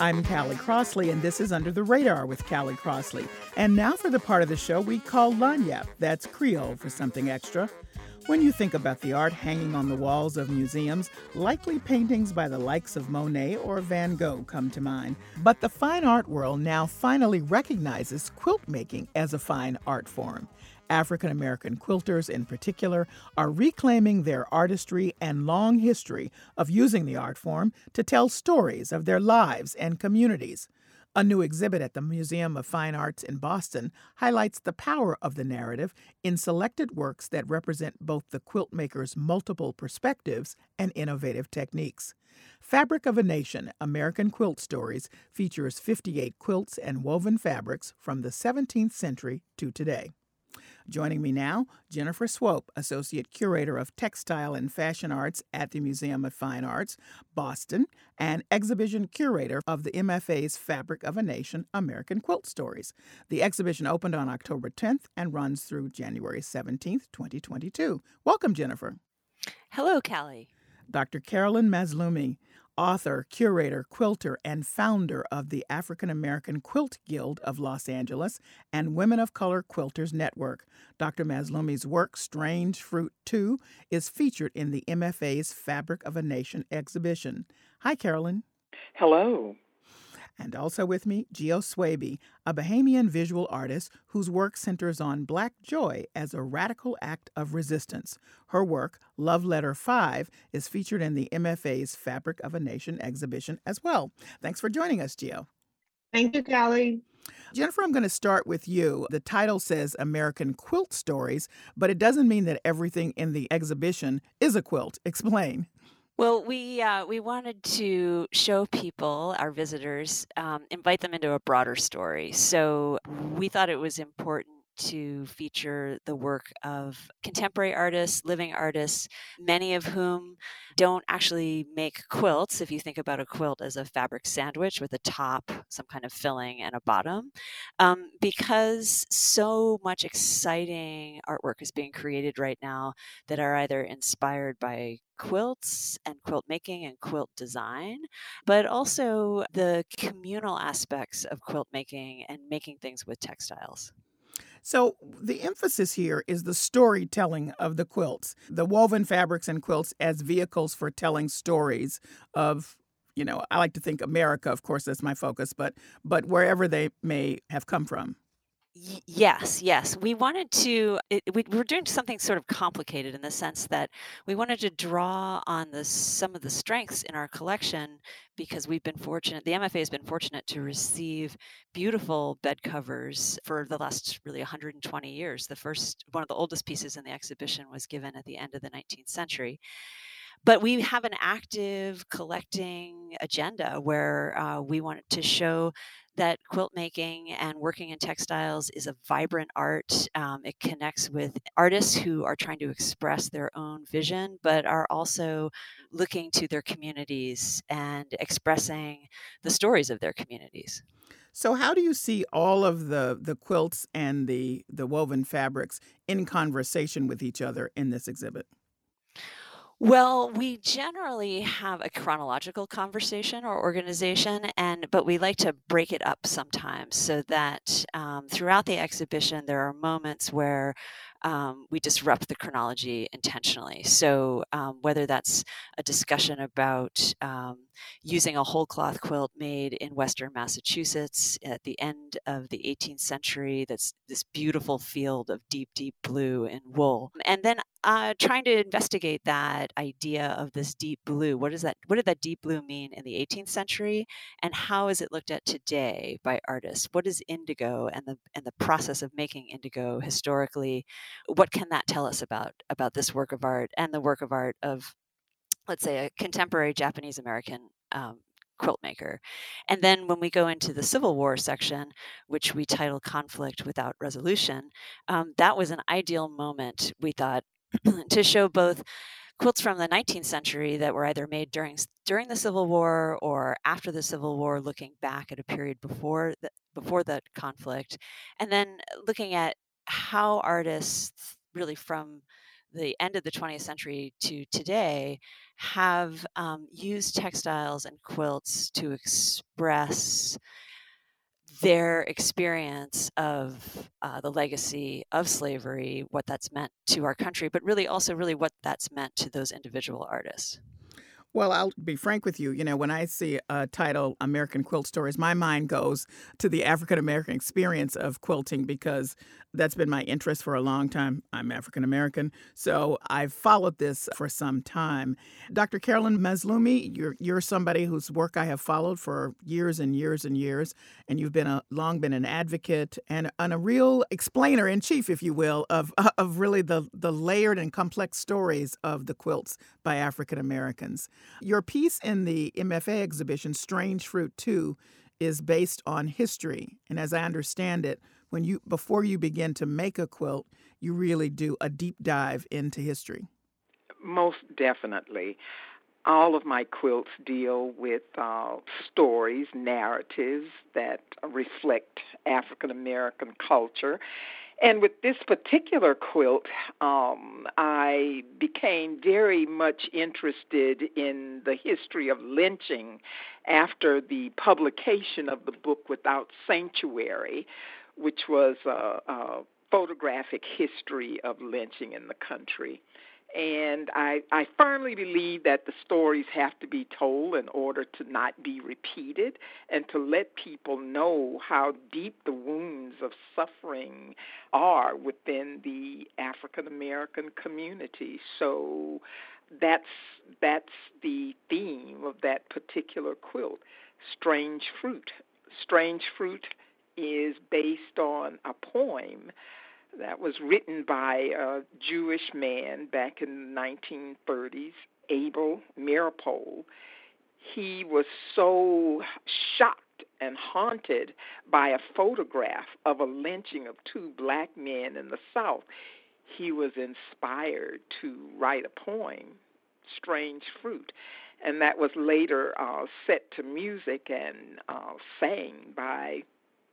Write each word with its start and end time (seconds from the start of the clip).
I'm 0.00 0.22
Callie 0.24 0.56
Crossley, 0.56 1.10
and 1.10 1.22
this 1.22 1.40
is 1.40 1.52
Under 1.52 1.70
the 1.70 1.84
Radar 1.84 2.26
with 2.26 2.44
Callie 2.46 2.74
Crossley. 2.74 3.26
And 3.56 3.76
now 3.76 3.92
for 3.92 4.10
the 4.10 4.18
part 4.18 4.42
of 4.42 4.48
the 4.48 4.56
show 4.56 4.80
we 4.80 4.98
call 4.98 5.32
Lagniappe. 5.32 5.86
That's 6.00 6.26
Creole 6.26 6.74
for 6.74 6.90
something 6.90 7.30
extra. 7.30 7.70
When 8.26 8.40
you 8.40 8.52
think 8.52 8.72
about 8.72 9.02
the 9.02 9.12
art 9.12 9.34
hanging 9.34 9.74
on 9.74 9.90
the 9.90 9.94
walls 9.94 10.38
of 10.38 10.48
museums, 10.48 11.10
likely 11.34 11.78
paintings 11.78 12.32
by 12.32 12.48
the 12.48 12.58
likes 12.58 12.96
of 12.96 13.10
Monet 13.10 13.56
or 13.56 13.82
Van 13.82 14.16
Gogh 14.16 14.44
come 14.46 14.70
to 14.70 14.80
mind. 14.80 15.16
But 15.42 15.60
the 15.60 15.68
fine 15.68 16.04
art 16.04 16.26
world 16.26 16.60
now 16.60 16.86
finally 16.86 17.42
recognizes 17.42 18.30
quilt 18.34 18.62
making 18.66 19.08
as 19.14 19.34
a 19.34 19.38
fine 19.38 19.76
art 19.86 20.08
form. 20.08 20.48
African 20.88 21.30
American 21.30 21.76
quilters, 21.76 22.30
in 22.30 22.46
particular, 22.46 23.06
are 23.36 23.50
reclaiming 23.50 24.22
their 24.22 24.52
artistry 24.52 25.14
and 25.20 25.46
long 25.46 25.80
history 25.80 26.32
of 26.56 26.70
using 26.70 27.04
the 27.04 27.16
art 27.16 27.36
form 27.36 27.74
to 27.92 28.02
tell 28.02 28.30
stories 28.30 28.90
of 28.90 29.04
their 29.04 29.20
lives 29.20 29.74
and 29.74 30.00
communities. 30.00 30.66
A 31.16 31.22
new 31.22 31.42
exhibit 31.42 31.80
at 31.80 31.94
the 31.94 32.02
Museum 32.02 32.56
of 32.56 32.66
Fine 32.66 32.96
Arts 32.96 33.22
in 33.22 33.36
Boston 33.36 33.92
highlights 34.16 34.58
the 34.58 34.72
power 34.72 35.16
of 35.22 35.36
the 35.36 35.44
narrative 35.44 35.94
in 36.24 36.36
selected 36.36 36.96
works 36.96 37.28
that 37.28 37.48
represent 37.48 37.94
both 38.00 38.24
the 38.30 38.40
quilt 38.40 38.72
maker's 38.72 39.16
multiple 39.16 39.72
perspectives 39.72 40.56
and 40.76 40.90
innovative 40.96 41.48
techniques. 41.52 42.14
Fabric 42.60 43.06
of 43.06 43.16
a 43.16 43.22
Nation 43.22 43.70
American 43.80 44.32
Quilt 44.32 44.58
Stories 44.58 45.08
features 45.32 45.78
58 45.78 46.34
quilts 46.40 46.78
and 46.78 47.04
woven 47.04 47.38
fabrics 47.38 47.94
from 47.96 48.22
the 48.22 48.30
17th 48.30 48.90
century 48.90 49.44
to 49.56 49.70
today. 49.70 50.10
Joining 50.86 51.22
me 51.22 51.32
now, 51.32 51.64
Jennifer 51.90 52.26
Swope, 52.26 52.70
Associate 52.76 53.30
Curator 53.30 53.78
of 53.78 53.96
Textile 53.96 54.54
and 54.54 54.70
Fashion 54.70 55.10
Arts 55.10 55.42
at 55.50 55.70
the 55.70 55.80
Museum 55.80 56.26
of 56.26 56.34
Fine 56.34 56.62
Arts, 56.62 56.98
Boston, 57.34 57.86
and 58.18 58.44
Exhibition 58.50 59.06
Curator 59.06 59.62
of 59.66 59.84
the 59.84 59.92
MFA's 59.92 60.58
Fabric 60.58 61.02
of 61.02 61.16
a 61.16 61.22
Nation 61.22 61.64
American 61.72 62.20
Quilt 62.20 62.46
Stories. 62.46 62.92
The 63.30 63.42
exhibition 63.42 63.86
opened 63.86 64.14
on 64.14 64.28
October 64.28 64.68
10th 64.68 65.06
and 65.16 65.32
runs 65.32 65.64
through 65.64 65.88
January 65.88 66.42
17th, 66.42 67.06
2022. 67.12 68.02
Welcome, 68.26 68.52
Jennifer. 68.52 68.98
Hello, 69.70 70.02
Callie. 70.02 70.48
Dr. 70.90 71.18
Carolyn 71.18 71.70
Mazloomi, 71.70 72.36
author, 72.76 73.26
curator, 73.30 73.84
quilter, 73.88 74.38
and 74.44 74.66
founder 74.66 75.24
of 75.30 75.50
the 75.50 75.64
African 75.70 76.10
American 76.10 76.60
Quilt 76.60 76.98
Guild 77.08 77.40
of 77.40 77.58
Los 77.58 77.88
Angeles 77.88 78.40
and 78.72 78.94
Women 78.94 79.20
of 79.20 79.34
Color 79.34 79.62
Quilters 79.62 80.12
Network. 80.12 80.66
Dr. 80.98 81.24
Mazloomi's 81.24 81.86
work, 81.86 82.16
Strange 82.16 82.82
Fruit 82.82 83.12
2, 83.26 83.58
is 83.90 84.08
featured 84.08 84.52
in 84.54 84.70
the 84.70 84.84
MFA's 84.88 85.52
Fabric 85.52 86.04
of 86.04 86.16
a 86.16 86.22
Nation 86.22 86.64
exhibition. 86.70 87.46
Hi, 87.80 87.94
Carolyn. 87.94 88.42
Hello. 88.94 89.56
And 90.38 90.56
also 90.56 90.84
with 90.84 91.06
me, 91.06 91.26
Gio 91.32 91.60
Swaby, 91.60 92.18
a 92.44 92.52
Bahamian 92.52 93.08
visual 93.08 93.46
artist 93.50 93.92
whose 94.08 94.28
work 94.28 94.56
centers 94.56 95.00
on 95.00 95.24
Black 95.24 95.52
joy 95.62 96.04
as 96.14 96.34
a 96.34 96.42
radical 96.42 96.96
act 97.00 97.30
of 97.36 97.54
resistance. 97.54 98.18
Her 98.48 98.64
work, 98.64 98.98
Love 99.16 99.44
Letter 99.44 99.74
5, 99.74 100.30
is 100.52 100.68
featured 100.68 101.02
in 101.02 101.14
the 101.14 101.28
MFA's 101.32 101.94
Fabric 101.94 102.40
of 102.42 102.54
a 102.54 102.60
Nation 102.60 103.00
exhibition 103.00 103.60
as 103.64 103.82
well. 103.84 104.10
Thanks 104.42 104.60
for 104.60 104.68
joining 104.68 105.00
us, 105.00 105.14
Gio. 105.14 105.46
Thank 106.12 106.34
you, 106.34 106.42
Callie. 106.42 107.02
Jennifer, 107.54 107.82
I'm 107.82 107.92
going 107.92 108.02
to 108.02 108.08
start 108.08 108.46
with 108.46 108.68
you. 108.68 109.06
The 109.10 109.20
title 109.20 109.58
says 109.58 109.96
American 109.98 110.54
Quilt 110.54 110.92
Stories, 110.92 111.48
but 111.76 111.90
it 111.90 111.98
doesn't 111.98 112.28
mean 112.28 112.44
that 112.44 112.60
everything 112.64 113.12
in 113.16 113.32
the 113.32 113.48
exhibition 113.50 114.20
is 114.40 114.56
a 114.56 114.62
quilt. 114.62 114.98
Explain. 115.04 115.66
Well, 116.16 116.44
we 116.44 116.80
uh, 116.80 117.06
we 117.06 117.18
wanted 117.18 117.62
to 117.64 118.28
show 118.32 118.66
people, 118.66 119.34
our 119.38 119.50
visitors, 119.50 120.26
um, 120.36 120.62
invite 120.70 121.00
them 121.00 121.12
into 121.12 121.32
a 121.32 121.40
broader 121.40 121.74
story. 121.74 122.30
So 122.30 123.00
we 123.34 123.48
thought 123.48 123.68
it 123.68 123.76
was 123.80 123.98
important 123.98 124.53
to 124.76 125.26
feature 125.26 125.98
the 126.06 126.16
work 126.16 126.52
of 126.62 127.10
contemporary 127.22 127.74
artists, 127.74 128.24
living 128.24 128.52
artists, 128.54 129.08
many 129.38 129.74
of 129.74 129.84
whom 129.86 130.36
don't 130.76 131.04
actually 131.08 131.66
make 131.74 132.02
quilts. 132.08 132.60
If 132.60 132.70
you 132.70 132.80
think 132.80 132.98
about 132.98 133.20
a 133.20 133.26
quilt 133.26 133.60
as 133.60 133.76
a 133.76 133.84
fabric 133.84 134.26
sandwich 134.26 134.80
with 134.80 134.92
a 134.92 134.98
top, 134.98 135.52
some 135.68 135.86
kind 135.86 136.04
of 136.04 136.12
filling, 136.12 136.62
and 136.62 136.74
a 136.74 136.80
bottom, 136.80 137.30
um, 137.78 138.10
because 138.20 139.04
so 139.10 139.78
much 139.84 140.04
exciting 140.04 141.20
artwork 141.28 141.60
is 141.62 141.70
being 141.70 141.92
created 141.92 142.38
right 142.38 142.58
now 142.62 142.94
that 143.28 143.38
are 143.38 143.56
either 143.56 143.82
inspired 143.82 144.58
by 144.58 144.98
quilts 145.18 145.98
and 146.04 146.16
quilt 146.24 146.44
making 146.48 146.84
and 146.84 146.98
quilt 147.00 147.30
design, 147.36 147.98
but 148.46 148.66
also 148.66 149.44
the 149.52 149.84
communal 149.96 150.58
aspects 150.58 151.24
of 151.24 151.40
quilt 151.40 151.68
making 151.72 152.24
and 152.28 152.38
making 152.50 152.78
things 152.78 153.06
with 153.06 153.20
textiles. 153.20 153.92
So, 154.66 154.96
the 155.20 155.42
emphasis 155.42 155.92
here 155.92 156.24
is 156.26 156.44
the 156.44 156.54
storytelling 156.54 157.50
of 157.58 157.76
the 157.76 157.84
quilts, 157.84 158.34
the 158.48 158.64
woven 158.64 159.04
fabrics 159.04 159.46
and 159.46 159.60
quilts 159.60 159.92
as 160.00 160.22
vehicles 160.22 160.74
for 160.74 160.90
telling 160.90 161.28
stories 161.28 162.00
of 162.32 162.74
you 163.14 163.24
know, 163.24 163.44
I 163.50 163.58
like 163.58 163.74
to 163.74 163.80
think 163.80 164.00
America, 164.02 164.50
of 164.50 164.62
course, 164.62 164.84
that's 164.84 165.02
my 165.02 165.14
focus, 165.14 165.52
but 165.52 165.74
but 166.02 166.24
wherever 166.24 166.66
they 166.66 166.88
may 167.02 167.40
have 167.50 167.66
come 167.66 167.84
from 167.84 168.16
yes, 168.74 169.62
yes. 169.62 169.96
We 169.96 170.14
wanted 170.14 170.50
to, 170.50 170.98
it, 171.08 171.22
we 171.32 171.44
were 171.50 171.64
doing 171.64 171.86
something 171.86 172.18
sort 172.18 172.38
of 172.38 172.46
complicated 172.46 173.14
in 173.14 173.22
the 173.22 173.30
sense 173.30 173.66
that 173.68 173.90
we 174.26 174.34
wanted 174.34 174.58
to 174.60 174.70
draw 174.70 175.42
on 175.46 175.70
the, 175.70 175.84
some 175.84 176.34
of 176.34 176.40
the 176.40 176.50
strengths 176.50 177.02
in 177.04 177.14
our 177.14 177.28
collection 177.28 178.00
because 178.36 178.66
we've 178.66 178.82
been 178.82 178.96
fortunate, 178.96 179.44
the 179.44 179.52
MFA 179.52 179.78
has 179.78 179.90
been 179.90 180.02
fortunate 180.02 180.46
to 180.48 180.60
receive 180.60 181.36
beautiful 181.72 182.38
bed 182.42 182.62
covers 182.62 183.38
for 183.44 183.66
the 183.70 183.78
last 183.78 184.18
really 184.24 184.40
120 184.40 185.10
years. 185.10 185.46
The 185.46 185.54
first, 185.54 186.04
one 186.10 186.22
of 186.22 186.28
the 186.28 186.34
oldest 186.34 186.66
pieces 186.66 186.96
in 186.96 187.04
the 187.04 187.12
exhibition 187.12 187.66
was 187.70 187.86
given 187.86 188.16
at 188.16 188.24
the 188.24 188.36
end 188.36 188.54
of 188.54 188.62
the 188.62 188.70
19th 188.70 189.08
century 189.08 189.60
but 190.44 190.62
we 190.62 190.80
have 190.82 191.04
an 191.04 191.14
active 191.20 192.08
collecting 192.08 193.16
agenda 193.20 193.80
where 193.80 194.38
uh, 194.38 194.60
we 194.60 194.80
want 194.80 195.00
to 195.10 195.22
show 195.22 195.72
that 196.16 196.38
quilt 196.48 196.72
making 196.76 197.32
and 197.32 197.58
working 197.58 197.90
in 197.90 197.98
textiles 197.98 198.70
is 198.70 198.86
a 198.86 198.94
vibrant 199.08 199.50
art. 199.56 200.08
Um, 200.14 200.42
it 200.44 200.58
connects 200.60 201.10
with 201.10 201.36
artists 201.56 201.94
who 201.96 202.24
are 202.24 202.36
trying 202.36 202.58
to 202.60 202.70
express 202.70 203.28
their 203.30 203.50
own 203.56 203.84
vision, 203.90 204.38
but 204.42 204.64
are 204.64 204.86
also 204.90 205.50
looking 205.90 206.30
to 206.32 206.46
their 206.46 206.62
communities 206.62 207.62
and 207.68 208.06
expressing 208.20 209.08
the 209.42 209.50
stories 209.50 209.90
of 209.90 209.98
their 210.00 210.12
communities. 210.12 210.82
So, 211.32 211.54
how 211.54 211.74
do 211.74 211.80
you 211.80 211.94
see 211.94 212.24
all 212.32 212.64
of 212.64 212.86
the 212.86 213.18
the 213.20 213.34
quilts 213.34 213.88
and 213.92 214.28
the 214.28 214.64
the 214.68 214.86
woven 214.86 215.24
fabrics 215.24 215.80
in 216.06 216.26
conversation 216.26 217.08
with 217.08 217.24
each 217.24 217.42
other 217.42 217.72
in 217.74 217.90
this 217.90 218.06
exhibit? 218.06 218.46
Well, 219.80 220.30
we 220.30 220.56
generally 220.58 221.40
have 221.42 221.80
a 221.82 221.90
chronological 221.90 222.66
conversation 222.66 223.44
or 223.44 223.60
organization, 223.60 224.46
and 224.56 224.88
but 224.90 225.04
we 225.04 225.18
like 225.18 225.36
to 225.38 225.52
break 225.68 225.92
it 225.92 226.04
up 226.06 226.26
sometimes 226.26 226.96
so 226.96 227.22
that 227.28 227.84
um, 227.92 228.26
throughout 228.28 228.66
the 228.66 228.78
exhibition 228.78 229.44
there 229.46 229.60
are 229.60 229.72
moments 229.72 230.32
where 230.32 230.74
um, 231.24 231.66
we 231.70 231.80
disrupt 231.80 232.28
the 232.28 232.36
chronology 232.36 233.08
intentionally. 233.12 233.82
So, 233.82 234.44
um, 234.52 234.78
whether 234.82 235.06
that's 235.06 235.42
a 235.78 235.82
discussion 235.82 236.38
about 236.38 237.14
um, 237.22 237.56
using 238.02 238.36
a 238.36 238.44
whole 238.44 238.66
cloth 238.66 239.00
quilt 239.00 239.32
made 239.36 239.72
in 239.72 239.94
Western 239.94 240.30
Massachusetts 240.34 241.38
at 241.44 241.64
the 241.64 241.80
end 241.80 242.18
of 242.26 242.50
the 242.50 242.58
18th 242.64 243.00
century, 243.00 243.64
that's 243.66 243.94
this 244.08 244.22
beautiful 244.22 244.78
field 244.78 245.30
of 245.30 245.40
deep, 245.48 245.70
deep 245.74 245.94
blue 246.02 246.44
and 246.44 246.60
wool, 246.66 247.10
and 247.24 247.42
then 247.42 247.56
uh, 247.84 248.14
trying 248.18 248.44
to 248.44 248.64
investigate 248.64 249.22
that 249.24 249.72
idea 249.78 250.28
of 250.38 250.52
this 250.52 250.74
deep 250.74 251.00
blue. 251.04 251.36
What 251.36 251.52
is 251.52 251.62
that? 251.62 251.76
What 251.86 251.96
did 251.96 252.06
that 252.06 252.20
deep 252.20 252.42
blue 252.42 252.62
mean 252.62 252.92
in 252.92 253.04
the 253.04 253.14
18th 253.14 253.48
century, 253.48 254.06
and 254.42 254.54
how 254.54 254.88
is 254.88 255.00
it 255.00 255.12
looked 255.12 255.30
at 255.30 255.44
today 255.46 256.18
by 256.22 256.40
artists? 256.46 256.88
What 256.92 257.06
is 257.06 257.22
indigo 257.28 257.88
and 257.92 258.04
the 258.06 258.18
and 258.34 258.44
the 258.44 258.52
process 258.58 259.02
of 259.02 259.10
making 259.16 259.48
indigo 259.52 260.00
historically? 260.00 260.84
What 261.34 261.50
can 261.50 261.68
that 261.70 261.86
tell 261.86 262.06
us 262.06 262.22
about 262.22 262.52
about 262.70 262.94
this 262.94 263.14
work 263.14 263.32
of 263.32 263.44
art 263.44 263.70
and 263.76 263.92
the 263.92 264.00
work 264.00 264.22
of 264.22 264.32
art 264.32 264.56
of 264.62 264.94
let's 265.68 265.84
say 265.84 266.06
a 266.06 266.10
contemporary 266.18 266.74
japanese 266.74 267.18
american 267.18 267.68
um, 267.92 268.20
quilt 268.58 268.78
maker? 268.82 269.20
And 269.68 269.82
then 269.82 270.06
when 270.06 270.20
we 270.20 270.30
go 270.30 270.46
into 270.46 270.72
the 270.72 270.82
civil 270.82 271.16
war 271.16 271.36
section 271.36 271.92
which 272.26 272.54
we 272.54 272.64
title 272.64 273.00
conflict 273.00 273.66
without 273.66 273.96
resolution 274.00 274.70
um, 275.08 275.34
that 275.38 275.56
was 275.56 275.70
an 275.70 275.80
ideal 275.88 276.28
moment 276.28 276.92
we 277.00 277.12
thought 277.12 277.44
to 278.10 278.22
show 278.22 278.48
both 278.48 278.82
quilts 279.38 279.60
from 279.60 279.78
the 279.78 279.88
19th 279.88 280.24
century 280.24 280.76
that 280.76 280.94
were 280.94 281.06
either 281.06 281.26
made 281.26 281.50
during 281.50 281.76
during 282.06 282.28
the 282.28 282.36
Civil 282.36 282.66
War 282.66 283.18
or 283.22 283.56
after 283.64 283.90
the 283.90 284.02
Civil 284.02 284.38
War, 284.38 284.60
looking 284.60 284.92
back 285.00 285.32
at 285.32 285.38
a 285.38 285.44
period 285.44 285.80
before 285.80 286.34
the, 286.40 286.50
before 286.74 287.02
the 287.02 287.20
conflict, 287.34 287.98
and 288.38 288.50
then 288.50 288.78
looking 289.06 289.34
at 289.34 289.56
how 289.86 290.40
artists 290.40 291.36
really 291.54 291.74
from 291.74 292.22
the 292.72 292.96
end 293.00 293.16
of 293.16 293.22
the 293.22 293.30
20th 293.30 293.60
century 293.60 294.12
to 294.20 294.44
today 294.46 295.20
have 295.56 296.26
um, 296.36 296.66
used 296.72 297.14
textiles 297.14 297.84
and 297.84 297.96
quilts 298.02 298.70
to 298.70 298.90
express 298.90 300.36
their 301.60 302.02
experience 302.02 303.10
of 303.16 303.88
uh, 304.02 304.20
the 304.20 304.30
legacy 304.30 305.04
of 305.12 305.28
slavery, 305.28 306.04
what 306.10 306.26
that's 306.26 306.52
meant 306.52 306.72
to 306.88 307.04
our 307.04 307.14
country, 307.14 307.48
but 307.48 307.62
really 307.62 307.86
also 307.86 308.14
really 308.14 308.34
what 308.34 308.52
that's 308.62 308.90
meant 308.90 309.14
to 309.16 309.30
those 309.30 309.52
individual 309.52 310.06
artists. 310.10 310.58
Well, 311.34 311.50
I'll 311.50 311.72
be 311.82 311.96
frank 311.96 312.24
with 312.24 312.38
you. 312.38 312.52
You 312.52 312.62
know, 312.62 312.76
when 312.76 312.92
I 312.92 313.06
see 313.06 313.40
a 313.50 313.66
title, 313.66 314.16
American 314.20 314.62
Quilt 314.62 314.86
Stories, 314.86 315.18
my 315.18 315.34
mind 315.34 315.68
goes 315.68 316.06
to 316.38 316.48
the 316.48 316.64
African 316.64 316.96
American 316.96 317.34
experience 317.34 317.96
of 317.96 318.20
quilting 318.20 318.62
because 318.62 319.16
that's 319.52 319.74
been 319.74 319.90
my 319.90 320.02
interest 320.02 320.44
for 320.44 320.54
a 320.54 320.60
long 320.60 320.88
time. 320.88 321.24
I'm 321.32 321.50
African 321.50 321.82
American, 321.82 322.30
so 322.54 322.98
I've 323.08 323.32
followed 323.32 323.78
this 323.78 324.08
for 324.14 324.28
some 324.28 324.62
time. 324.62 325.16
Dr. 325.52 325.80
Carolyn 325.80 326.18
Mazloomi, 326.18 326.96
you're 326.96 327.16
you're 327.18 327.40
somebody 327.40 327.84
whose 327.84 328.12
work 328.12 328.36
I 328.36 328.44
have 328.44 328.60
followed 328.60 329.00
for 329.00 329.34
years 329.44 329.80
and 329.80 329.94
years 329.96 330.24
and 330.24 330.38
years, 330.38 330.72
and 331.08 331.18
you've 331.18 331.32
been 331.32 331.48
a 331.48 331.62
long 331.70 331.98
been 331.98 332.12
an 332.12 332.24
advocate 332.24 332.96
and, 333.08 333.30
and 333.40 333.52
a 333.52 333.58
real 333.58 334.04
explainer 334.12 334.68
in 334.68 334.80
chief, 334.80 335.10
if 335.10 335.20
you 335.20 335.34
will, 335.34 335.66
of 335.68 335.92
of 336.18 336.38
really 336.38 336.62
the 336.62 336.88
the 336.92 337.12
layered 337.12 337.58
and 337.58 337.72
complex 337.72 338.18
stories 338.18 338.76
of 338.84 339.06
the 339.06 339.14
quilts 339.14 339.56
by 339.82 339.96
African 339.96 340.38
Americans. 340.38 341.08
Your 341.40 341.62
piece 341.62 341.98
in 342.00 342.24
the 342.24 342.52
MFA 342.56 343.02
exhibition, 343.02 343.54
Strange 343.54 344.06
Fruit 344.06 344.32
2, 344.36 344.76
is 345.20 345.40
based 345.40 345.82
on 345.86 346.08
history, 346.08 346.78
and 346.90 346.98
as 346.98 347.12
I 347.12 347.22
understand 347.22 347.86
it 347.86 348.00
when 348.34 348.42
you 348.42 348.60
before 348.66 349.04
you 349.04 349.16
begin 349.16 349.54
to 349.54 349.64
make 349.64 349.96
a 349.96 350.08
quilt, 350.08 350.46
you 350.80 350.92
really 350.92 351.30
do 351.30 351.56
a 351.60 351.68
deep 351.68 351.94
dive 352.02 352.44
into 352.50 352.80
history. 352.80 353.28
Most 354.02 354.38
definitely. 354.56 355.38
All 356.04 356.34
of 356.34 356.44
my 356.44 356.64
quilts 356.64 357.10
deal 357.24 357.70
with 357.78 358.02
uh, 358.18 358.56
stories, 358.90 359.46
narratives 359.54 360.48
that 360.74 361.00
reflect 361.22 362.00
African 362.26 362.72
American 362.72 363.34
culture. 363.38 364.00
And 364.62 364.80
with 364.80 365.02
this 365.02 365.16
particular 365.26 365.94
quilt, 365.94 366.46
um, 366.80 367.46
I 367.58 368.22
became 368.38 369.00
very 369.02 369.46
much 369.46 369.88
interested 369.92 370.82
in 370.96 371.42
the 371.44 371.56
history 371.56 372.08
of 372.08 372.20
lynching 372.20 373.00
after 373.46 374.00
the 374.00 374.30
publication 374.36 375.28
of 375.28 375.44
the 375.44 375.52
book 375.52 375.88
Without 375.88 376.30
Sanctuary, 376.46 377.46
which 377.96 378.22
was 378.28 378.56
a, 378.64 379.00
a 379.06 379.42
photographic 379.70 380.44
history 380.56 381.20
of 381.24 381.36
lynching 381.42 381.92
in 381.92 382.06
the 382.06 382.14
country. 382.14 382.80
And 383.34 383.90
I, 383.94 384.22
I 384.30 384.46
firmly 384.56 384.94
believe 384.94 385.42
that 385.42 385.66
the 385.66 385.72
stories 385.84 386.26
have 386.32 386.56
to 386.60 386.68
be 386.68 386.86
told 386.96 387.34
in 387.34 387.48
order 387.48 387.84
to 387.84 388.04
not 388.10 388.40
be 388.44 388.60
repeated 388.60 389.38
and 389.68 389.84
to 389.88 389.98
let 389.98 390.36
people 390.36 390.78
know 390.78 391.40
how 391.46 391.72
deep 391.90 392.16
the 392.24 392.32
wounds 392.32 392.94
of 393.02 393.10
suffering 393.34 394.14
are 394.52 394.96
within 394.96 395.60
the 395.64 396.06
African 396.16 396.68
American 396.68 397.30
community. 397.40 398.20
So 398.38 399.00
that's 399.60 399.82
that's 400.40 400.72
the 401.02 401.34
theme 401.50 402.04
of 402.04 402.14
that 402.22 402.48
particular 402.50 403.16
quilt. 403.16 403.58
Strange 404.16 404.62
fruit. 404.80 405.10
Strange 405.60 406.02
fruit 406.16 406.46
is 406.96 407.34
based 407.50 407.98
on 407.98 408.38
a 408.44 408.52
poem 408.52 409.32
that 409.98 410.20
was 410.20 410.34
written 410.42 410.84
by 410.86 411.30
a 411.38 411.60
Jewish 411.80 412.32
man 412.34 412.86
back 412.86 413.20
in 413.20 413.54
the 413.54 413.60
1930s, 413.60 414.72
Abel 415.10 415.60
Meeropol. 415.78 416.64
He 417.54 417.84
was 417.84 418.06
so 418.34 419.02
shocked 419.58 419.80
and 420.20 420.36
haunted 420.36 421.12
by 421.50 421.68
a 421.68 421.78
photograph 421.94 422.66
of 422.86 423.00
a 423.00 423.04
lynching 423.04 423.66
of 423.66 423.76
two 423.84 424.10
black 424.16 424.50
men 424.56 424.96
in 424.96 425.10
the 425.10 425.18
South. 425.32 425.64
He 426.36 426.52
was 426.52 426.72
inspired 426.76 427.80
to 428.00 428.16
write 428.38 428.64
a 428.64 428.80
poem, 428.80 429.36
Strange 429.96 430.42
Fruit 430.62 430.92
and 431.44 431.60
that 431.60 431.78
was 431.78 431.90
later 431.94 432.54
uh, 432.58 432.86
set 433.06 433.30
to 433.36 433.42
music 433.42 434.08
and 434.10 434.60
uh, 434.68 434.94
sang 435.20 435.54
by 435.76 436.22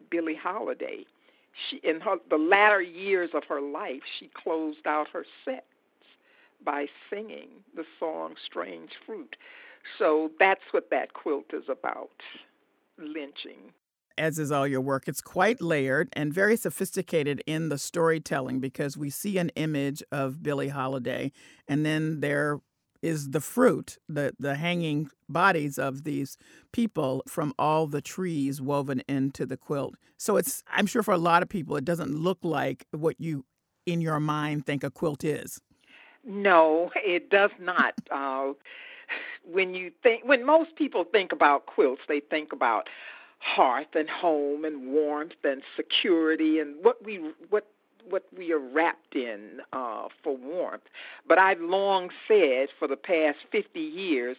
Billie 0.10 0.36
Holiday. 0.42 1.06
She 1.70 1.78
in 1.84 2.00
her 2.02 2.18
the 2.30 2.38
latter 2.38 2.82
years 2.82 3.32
of 3.34 3.44
her 3.46 3.62
life, 3.62 4.02
she 4.20 4.30
closed 4.34 4.86
out 4.86 5.08
her 5.10 5.26
sets 5.46 5.66
by 6.64 6.88
singing 7.10 7.50
the 7.76 7.86
song 8.00 8.36
Strange 8.46 8.92
Fruit. 9.06 9.36
So 9.98 10.32
that's 10.40 10.62
what 10.72 10.90
that 10.92 11.14
quilt 11.14 11.54
is 11.54 11.64
about 11.68 12.12
lynching. 12.98 13.74
As 14.18 14.38
is 14.38 14.52
all 14.52 14.68
your 14.68 14.82
work, 14.82 15.08
it's 15.08 15.22
quite 15.22 15.62
layered 15.62 16.10
and 16.14 16.34
very 16.34 16.56
sophisticated 16.56 17.42
in 17.48 17.70
the 17.70 17.78
storytelling 17.78 18.60
because 18.60 18.96
we 18.96 19.10
see 19.10 19.38
an 19.38 19.50
image 19.56 20.04
of 20.12 20.44
Billie 20.44 20.68
Holiday, 20.68 21.32
and 21.68 21.86
then 21.86 22.20
there 22.20 22.60
is 23.02 23.32
the 23.32 23.42
fruit, 23.42 23.98
the, 24.08 24.34
the 24.40 24.56
hanging 24.56 25.10
bodies 25.28 25.78
of 25.80 26.04
these 26.04 26.38
people 26.72 27.24
from 27.28 27.54
all 27.58 27.88
the 27.88 28.02
trees 28.02 28.62
woven 28.62 29.02
into 29.08 29.46
the 29.46 29.58
quilt. 29.58 29.96
So 30.18 30.38
it's, 30.38 30.64
I'm 30.72 30.86
sure 30.86 31.04
for 31.04 31.14
a 31.14 31.18
lot 31.18 31.42
of 31.42 31.50
people, 31.50 31.76
it 31.78 31.86
doesn't 31.86 32.14
look 32.14 32.40
like 32.44 32.86
what 32.92 33.20
you 33.20 33.46
in 33.86 34.02
your 34.02 34.20
mind 34.20 34.66
think 34.66 34.84
a 34.84 34.92
quilt 34.92 35.24
is. 35.24 35.60
No, 36.24 36.92
it 36.96 37.30
does 37.30 37.50
not. 37.60 37.96
Uh, 38.12 38.54
when 39.44 39.74
you 39.74 39.92
think, 40.04 40.24
when 40.24 40.46
most 40.46 40.76
people 40.76 41.04
think 41.04 41.32
about 41.32 41.66
quilts, 41.66 42.02
they 42.08 42.20
think 42.20 42.54
about 42.54 42.88
hearth 43.40 43.96
and 43.96 44.08
home 44.08 44.64
and 44.64 44.92
warmth 44.94 45.34
and 45.44 45.64
security 45.76 46.60
and 46.60 46.76
what 46.84 47.04
we 47.04 47.20
what 47.50 47.71
what 48.10 48.24
we 48.38 48.52
are 48.52 48.60
wrapped 48.60 49.16
in 49.16 49.62
uh, 49.74 50.08
for 50.24 50.36
warmth. 50.38 50.84
But 51.28 51.38
I've 51.38 51.62
long 51.62 52.10
said 52.28 52.70
for 52.78 52.88
the 52.88 52.98
past 52.98 53.38
50 53.52 53.80
years, 53.80 54.38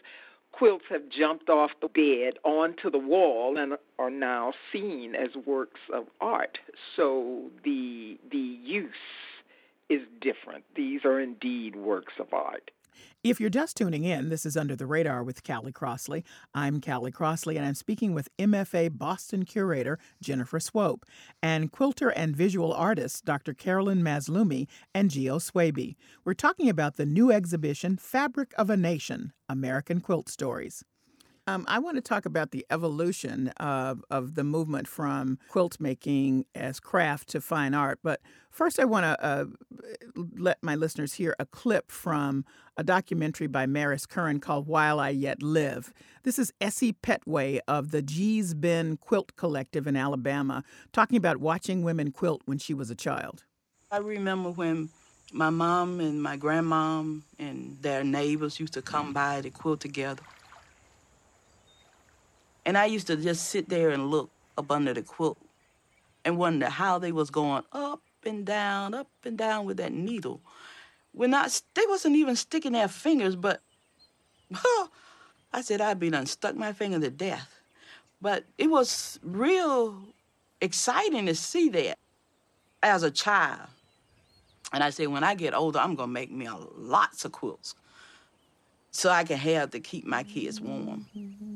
quilts 0.52 0.84
have 0.90 1.08
jumped 1.08 1.48
off 1.48 1.70
the 1.80 1.88
bed 1.88 2.38
onto 2.44 2.90
the 2.90 2.98
wall 2.98 3.56
and 3.56 3.74
are 3.98 4.10
now 4.10 4.52
seen 4.72 5.14
as 5.14 5.30
works 5.46 5.80
of 5.92 6.06
art. 6.20 6.58
So 6.96 7.50
the 7.64 8.18
the 8.30 8.38
use 8.38 8.92
is 9.88 10.02
different. 10.20 10.64
These 10.74 11.04
are 11.04 11.20
indeed 11.20 11.76
works 11.76 12.14
of 12.18 12.32
art. 12.32 12.70
If 13.24 13.40
you're 13.40 13.50
just 13.50 13.76
tuning 13.76 14.04
in, 14.04 14.28
this 14.28 14.44
is 14.44 14.56
Under 14.56 14.74
the 14.74 14.86
Radar 14.86 15.22
with 15.22 15.44
Callie 15.44 15.72
Crossley. 15.72 16.24
I'm 16.54 16.80
Callie 16.80 17.12
Crossley, 17.12 17.56
and 17.56 17.64
I'm 17.64 17.74
speaking 17.74 18.14
with 18.14 18.28
MFA 18.36 18.98
Boston 18.98 19.44
curator 19.44 19.98
Jennifer 20.20 20.58
Swope 20.58 21.06
and 21.42 21.70
quilter 21.70 22.08
and 22.10 22.36
visual 22.36 22.72
artist 22.72 23.24
Dr. 23.24 23.54
Carolyn 23.54 24.02
Mazloomi 24.02 24.66
and 24.94 25.10
Gio 25.10 25.40
Swaby. 25.40 25.96
We're 26.24 26.34
talking 26.34 26.68
about 26.68 26.96
the 26.96 27.06
new 27.06 27.30
exhibition, 27.30 27.96
Fabric 27.96 28.52
of 28.58 28.70
a 28.70 28.76
Nation 28.76 29.32
American 29.48 30.00
Quilt 30.00 30.28
Stories. 30.28 30.84
Um, 31.48 31.64
I 31.66 31.80
want 31.80 31.96
to 31.96 32.00
talk 32.00 32.24
about 32.24 32.52
the 32.52 32.64
evolution 32.70 33.48
of, 33.56 34.04
of 34.10 34.36
the 34.36 34.44
movement 34.44 34.86
from 34.86 35.38
quilt 35.48 35.80
making 35.80 36.46
as 36.54 36.78
craft 36.78 37.30
to 37.30 37.40
fine 37.40 37.74
art. 37.74 37.98
But 38.02 38.20
first, 38.50 38.78
I 38.78 38.84
want 38.84 39.04
to 39.04 39.24
uh, 39.24 39.44
let 40.14 40.62
my 40.62 40.76
listeners 40.76 41.14
hear 41.14 41.34
a 41.40 41.46
clip 41.46 41.90
from 41.90 42.44
a 42.76 42.84
documentary 42.84 43.48
by 43.48 43.66
Maris 43.66 44.06
Curran 44.06 44.38
called 44.38 44.68
While 44.68 45.00
I 45.00 45.08
Yet 45.08 45.42
Live. 45.42 45.92
This 46.22 46.38
is 46.38 46.52
Essie 46.60 46.92
Pettway 46.92 47.58
of 47.66 47.90
the 47.90 48.02
Gee's 48.02 48.54
Bend 48.54 49.00
Quilt 49.00 49.34
Collective 49.34 49.88
in 49.88 49.96
Alabama 49.96 50.62
talking 50.92 51.16
about 51.16 51.38
watching 51.38 51.82
women 51.82 52.12
quilt 52.12 52.42
when 52.44 52.58
she 52.58 52.72
was 52.72 52.88
a 52.88 52.94
child. 52.94 53.42
I 53.90 53.98
remember 53.98 54.50
when 54.50 54.90
my 55.32 55.50
mom 55.50 55.98
and 55.98 56.22
my 56.22 56.36
grandmom 56.38 57.22
and 57.40 57.78
their 57.82 58.04
neighbors 58.04 58.60
used 58.60 58.74
to 58.74 58.82
come 58.82 59.12
by 59.12 59.40
to 59.40 59.50
quilt 59.50 59.80
together. 59.80 60.22
And 62.66 62.78
I 62.78 62.86
used 62.86 63.06
to 63.08 63.16
just 63.16 63.48
sit 63.50 63.68
there 63.68 63.90
and 63.90 64.10
look 64.10 64.30
up 64.58 64.70
under 64.70 64.94
the 64.94 65.02
quilt 65.02 65.38
and 66.24 66.38
wonder 66.38 66.68
how 66.68 66.98
they 66.98 67.12
was 67.12 67.30
going 67.30 67.64
up 67.72 68.02
and 68.24 68.46
down, 68.46 68.94
up 68.94 69.08
and 69.24 69.38
down 69.38 69.66
with 69.66 69.78
that 69.78 69.92
needle. 69.92 70.40
When 71.12 71.30
not, 71.30 71.60
they 71.74 71.84
wasn't 71.88 72.16
even 72.16 72.36
sticking 72.36 72.72
their 72.72 72.88
fingers, 72.88 73.36
but 73.36 73.62
huh, 74.54 74.88
I 75.52 75.62
said 75.62 75.80
I'd 75.80 76.00
be 76.00 76.10
done 76.10 76.26
stuck 76.26 76.56
my 76.56 76.72
finger 76.72 77.00
to 77.00 77.10
death. 77.10 77.60
But 78.20 78.44
it 78.58 78.70
was 78.70 79.18
real 79.22 79.96
exciting 80.60 81.26
to 81.26 81.34
see 81.34 81.68
that 81.70 81.98
as 82.82 83.02
a 83.02 83.10
child. 83.10 83.68
And 84.72 84.82
I 84.84 84.90
said, 84.90 85.08
when 85.08 85.24
I 85.24 85.34
get 85.34 85.54
older, 85.54 85.80
I'm 85.80 85.96
gonna 85.96 86.12
make 86.12 86.30
me 86.30 86.48
lots 86.76 87.24
of 87.24 87.32
quilts. 87.32 87.74
so 88.90 89.10
I 89.10 89.24
can 89.24 89.38
have 89.38 89.70
to 89.72 89.80
keep 89.80 90.06
my 90.06 90.22
kids 90.22 90.60
warm. 90.60 91.06
Mm-hmm. 91.16 91.51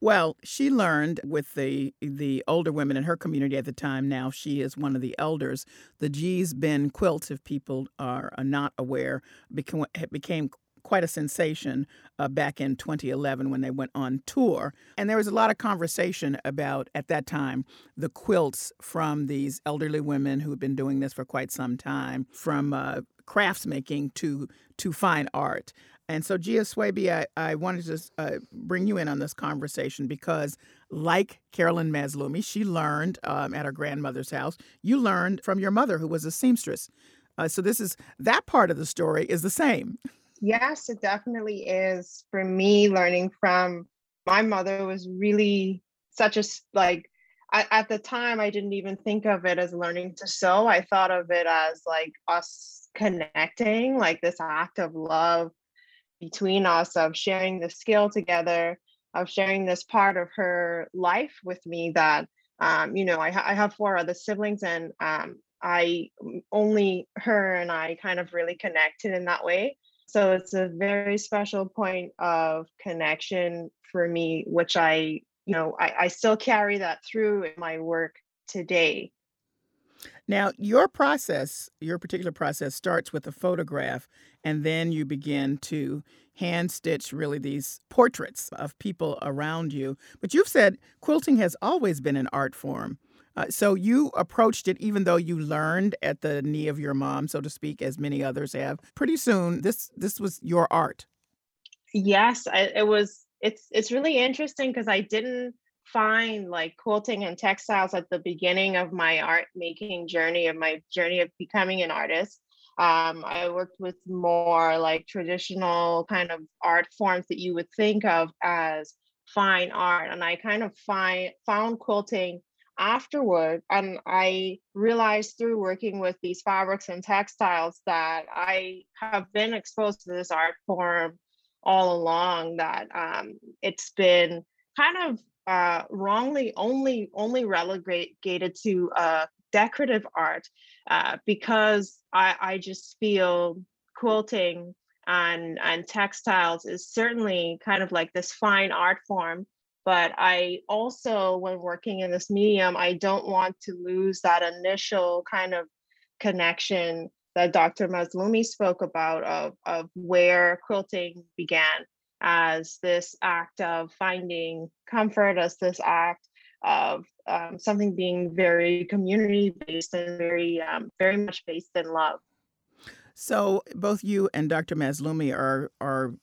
Well, 0.00 0.36
she 0.44 0.70
learned 0.70 1.20
with 1.24 1.54
the 1.54 1.92
the 2.00 2.44
older 2.46 2.72
women 2.72 2.96
in 2.96 3.04
her 3.04 3.16
community 3.16 3.56
at 3.56 3.64
the 3.64 3.72
time. 3.72 4.08
Now 4.08 4.30
she 4.30 4.60
is 4.60 4.76
one 4.76 4.94
of 4.94 5.02
the 5.02 5.14
elders. 5.18 5.66
The 5.98 6.08
Gee's 6.08 6.54
Bend 6.54 6.92
quilts, 6.92 7.30
if 7.30 7.42
people 7.42 7.88
are, 7.98 8.32
are 8.38 8.44
not 8.44 8.72
aware, 8.78 9.22
became 9.52 9.84
became 10.12 10.50
quite 10.84 11.04
a 11.04 11.08
sensation 11.08 11.86
uh, 12.18 12.28
back 12.28 12.60
in 12.60 12.74
2011 12.74 13.50
when 13.50 13.60
they 13.60 13.70
went 13.70 13.90
on 13.94 14.22
tour. 14.24 14.72
And 14.96 15.10
there 15.10 15.18
was 15.18 15.26
a 15.26 15.34
lot 15.34 15.50
of 15.50 15.58
conversation 15.58 16.38
about, 16.44 16.88
at 16.94 17.08
that 17.08 17.26
time, 17.26 17.66
the 17.96 18.08
quilts 18.08 18.72
from 18.80 19.26
these 19.26 19.60
elderly 19.66 20.00
women 20.00 20.40
who 20.40 20.50
had 20.50 20.58
been 20.58 20.74
doing 20.74 21.00
this 21.00 21.12
for 21.12 21.26
quite 21.26 21.50
some 21.50 21.76
time, 21.76 22.26
from 22.32 22.72
uh, 22.72 23.00
crafts 23.26 23.66
making 23.66 24.10
to 24.14 24.48
to 24.78 24.92
fine 24.92 25.28
art. 25.34 25.72
And 26.08 26.24
so, 26.24 26.38
Gio 26.38 26.62
Swaby, 26.62 27.12
I, 27.12 27.26
I 27.36 27.54
wanted 27.54 27.84
to 27.84 28.10
uh, 28.16 28.38
bring 28.50 28.86
you 28.86 28.96
in 28.96 29.08
on 29.08 29.18
this 29.18 29.34
conversation 29.34 30.06
because, 30.06 30.56
like 30.90 31.40
Carolyn 31.52 31.92
Mazloomi, 31.92 32.42
she 32.42 32.64
learned 32.64 33.18
um, 33.24 33.52
at 33.52 33.66
her 33.66 33.72
grandmother's 33.72 34.30
house. 34.30 34.56
You 34.82 34.96
learned 34.98 35.44
from 35.44 35.58
your 35.58 35.70
mother, 35.70 35.98
who 35.98 36.08
was 36.08 36.24
a 36.24 36.30
seamstress. 36.30 36.90
Uh, 37.36 37.46
so, 37.46 37.60
this 37.60 37.78
is 37.78 37.94
that 38.18 38.46
part 38.46 38.70
of 38.70 38.78
the 38.78 38.86
story 38.86 39.26
is 39.26 39.42
the 39.42 39.50
same. 39.50 39.98
Yes, 40.40 40.88
it 40.88 41.02
definitely 41.02 41.66
is. 41.66 42.24
For 42.30 42.42
me, 42.42 42.88
learning 42.88 43.30
from 43.38 43.86
my 44.26 44.40
mother 44.40 44.86
was 44.86 45.08
really 45.08 45.82
such 46.10 46.38
a 46.38 46.44
like. 46.72 47.10
I, 47.52 47.66
at 47.70 47.88
the 47.88 47.98
time, 47.98 48.40
I 48.40 48.50
didn't 48.50 48.74
even 48.74 48.96
think 48.96 49.24
of 49.24 49.46
it 49.46 49.58
as 49.58 49.72
learning 49.72 50.16
to 50.18 50.26
sew. 50.26 50.66
I 50.66 50.82
thought 50.82 51.10
of 51.10 51.30
it 51.30 51.46
as 51.46 51.82
like 51.86 52.12
us 52.28 52.88
connecting, 52.94 53.96
like 53.96 54.20
this 54.20 54.36
act 54.38 54.78
of 54.78 54.94
love 54.94 55.50
between 56.20 56.66
us 56.66 56.96
of 56.96 57.16
sharing 57.16 57.60
the 57.60 57.70
skill 57.70 58.10
together, 58.10 58.78
of 59.14 59.28
sharing 59.28 59.64
this 59.64 59.84
part 59.84 60.16
of 60.16 60.28
her 60.36 60.88
life 60.92 61.34
with 61.44 61.64
me 61.66 61.92
that, 61.94 62.28
um, 62.60 62.96
you 62.96 63.04
know, 63.04 63.20
I, 63.20 63.30
ha- 63.30 63.44
I, 63.46 63.54
have 63.54 63.74
four 63.74 63.96
other 63.96 64.14
siblings 64.14 64.62
and 64.62 64.92
um, 65.00 65.36
I 65.62 66.10
only 66.52 67.08
her 67.16 67.54
and 67.54 67.70
I 67.70 67.96
kind 68.00 68.20
of 68.20 68.32
really 68.32 68.56
connected 68.56 69.14
in 69.14 69.24
that 69.26 69.44
way. 69.44 69.76
So 70.06 70.32
it's 70.32 70.54
a 70.54 70.68
very 70.68 71.18
special 71.18 71.66
point 71.66 72.12
of 72.18 72.66
connection 72.80 73.70
for 73.92 74.08
me, 74.08 74.44
which 74.46 74.76
I, 74.76 75.20
you 75.46 75.54
know, 75.54 75.76
I, 75.78 75.94
I 76.00 76.08
still 76.08 76.36
carry 76.36 76.78
that 76.78 77.04
through 77.04 77.44
in 77.44 77.52
my 77.56 77.78
work 77.78 78.16
today. 78.48 79.12
Now, 80.28 80.52
your 80.58 80.88
process, 80.88 81.70
your 81.80 81.98
particular 81.98 82.32
process 82.32 82.74
starts 82.74 83.12
with 83.14 83.26
a 83.26 83.32
photograph, 83.32 84.08
and 84.44 84.62
then 84.62 84.92
you 84.92 85.06
begin 85.06 85.56
to 85.58 86.04
hand 86.34 86.70
stitch 86.70 87.12
really 87.12 87.38
these 87.38 87.80
portraits 87.88 88.50
of 88.52 88.78
people 88.78 89.18
around 89.22 89.72
you. 89.72 89.96
But 90.20 90.34
you've 90.34 90.46
said 90.46 90.76
quilting 91.00 91.38
has 91.38 91.56
always 91.62 92.02
been 92.02 92.16
an 92.16 92.28
art 92.32 92.54
form. 92.54 92.98
Uh, 93.36 93.46
so 93.48 93.74
you 93.74 94.08
approached 94.16 94.68
it 94.68 94.76
even 94.80 95.04
though 95.04 95.16
you 95.16 95.38
learned 95.38 95.94
at 96.02 96.20
the 96.20 96.42
knee 96.42 96.68
of 96.68 96.78
your 96.78 96.92
mom, 96.92 97.26
so 97.28 97.40
to 97.40 97.48
speak, 97.48 97.80
as 97.80 97.98
many 97.98 98.22
others 98.22 98.52
have. 98.52 98.80
Pretty 98.94 99.16
soon, 99.16 99.62
this 99.62 99.90
this 99.96 100.20
was 100.20 100.40
your 100.42 100.66
art. 100.70 101.06
Yes, 101.94 102.46
I, 102.46 102.72
it 102.74 102.86
was. 102.86 103.24
It's 103.40 103.68
it's 103.70 103.92
really 103.92 104.18
interesting 104.18 104.70
because 104.70 104.88
I 104.88 105.00
didn't 105.00 105.54
find 105.92 106.50
like 106.50 106.76
quilting 106.76 107.24
and 107.24 107.38
textiles 107.38 107.94
at 107.94 108.08
the 108.10 108.18
beginning 108.18 108.76
of 108.76 108.92
my 108.92 109.20
art 109.20 109.46
making 109.54 110.08
journey 110.08 110.46
of 110.46 110.56
my 110.56 110.82
journey 110.92 111.20
of 111.20 111.30
becoming 111.38 111.82
an 111.82 111.90
artist. 111.90 112.40
Um, 112.78 113.24
i 113.26 113.48
worked 113.48 113.80
with 113.80 113.96
more 114.06 114.78
like 114.78 115.08
traditional 115.08 116.04
kind 116.04 116.30
of 116.30 116.40
art 116.62 116.86
forms 116.96 117.26
that 117.28 117.40
you 117.40 117.54
would 117.54 117.68
think 117.76 118.04
of 118.04 118.30
as 118.40 118.94
fine 119.34 119.72
art 119.72 120.10
and 120.12 120.22
i 120.22 120.36
kind 120.36 120.62
of 120.62 120.76
find 120.86 121.32
found 121.44 121.80
quilting 121.80 122.40
afterward 122.78 123.62
and 123.68 123.98
i 124.06 124.58
realized 124.74 125.36
through 125.36 125.58
working 125.58 125.98
with 125.98 126.16
these 126.22 126.40
fabrics 126.42 126.88
and 126.88 127.02
textiles 127.02 127.80
that 127.84 128.26
i 128.32 128.82
have 128.94 129.26
been 129.32 129.54
exposed 129.54 130.02
to 130.02 130.12
this 130.12 130.30
art 130.30 130.54
form 130.64 131.18
all 131.64 131.96
along 131.96 132.58
that 132.58 132.86
um, 132.94 133.34
it's 133.62 133.90
been 133.96 134.44
kind 134.76 135.10
of 135.10 135.18
uh, 135.48 135.84
wrongly 135.88 136.52
only 136.56 137.10
only 137.14 137.46
relegated 137.46 138.54
to 138.62 138.90
uh, 138.94 139.26
decorative 139.50 140.06
art 140.14 140.46
uh, 140.90 141.16
because 141.24 141.96
I, 142.12 142.34
I 142.38 142.58
just 142.58 142.96
feel 143.00 143.56
quilting 143.96 144.74
and 145.06 145.58
and 145.62 145.86
textiles 145.88 146.66
is 146.66 146.86
certainly 146.86 147.58
kind 147.64 147.82
of 147.82 147.92
like 147.92 148.12
this 148.12 148.30
fine 148.30 148.72
art 148.72 148.98
form 149.08 149.46
but 149.86 150.12
i 150.18 150.58
also 150.68 151.38
when 151.38 151.58
working 151.58 152.00
in 152.00 152.10
this 152.10 152.28
medium 152.28 152.76
i 152.76 152.92
don't 152.92 153.26
want 153.26 153.58
to 153.60 153.72
lose 153.82 154.20
that 154.20 154.42
initial 154.42 155.24
kind 155.28 155.54
of 155.54 155.66
connection 156.20 157.08
that 157.34 157.54
dr 157.54 157.88
mazloomi 157.88 158.44
spoke 158.44 158.82
about 158.82 159.24
of, 159.24 159.54
of 159.64 159.88
where 159.94 160.60
quilting 160.66 161.24
began 161.38 161.86
as 162.20 162.78
this 162.82 163.14
act 163.22 163.60
of 163.60 163.92
finding 163.92 164.70
comfort, 164.88 165.38
as 165.38 165.56
this 165.56 165.80
act 165.84 166.28
of 166.62 167.04
um, 167.28 167.58
something 167.58 167.94
being 167.94 168.34
very 168.34 168.84
community 168.86 169.54
based 169.66 169.94
and 169.94 170.18
very, 170.18 170.60
um, 170.60 170.90
very 170.98 171.16
much 171.16 171.44
based 171.46 171.70
in 171.74 171.92
love. 171.92 172.20
So 173.14 173.62
both 173.74 174.04
you 174.04 174.28
and 174.32 174.48
Dr. 174.48 174.76
Mazloomi 174.76 175.34
are 175.36 175.70
are 175.80 176.14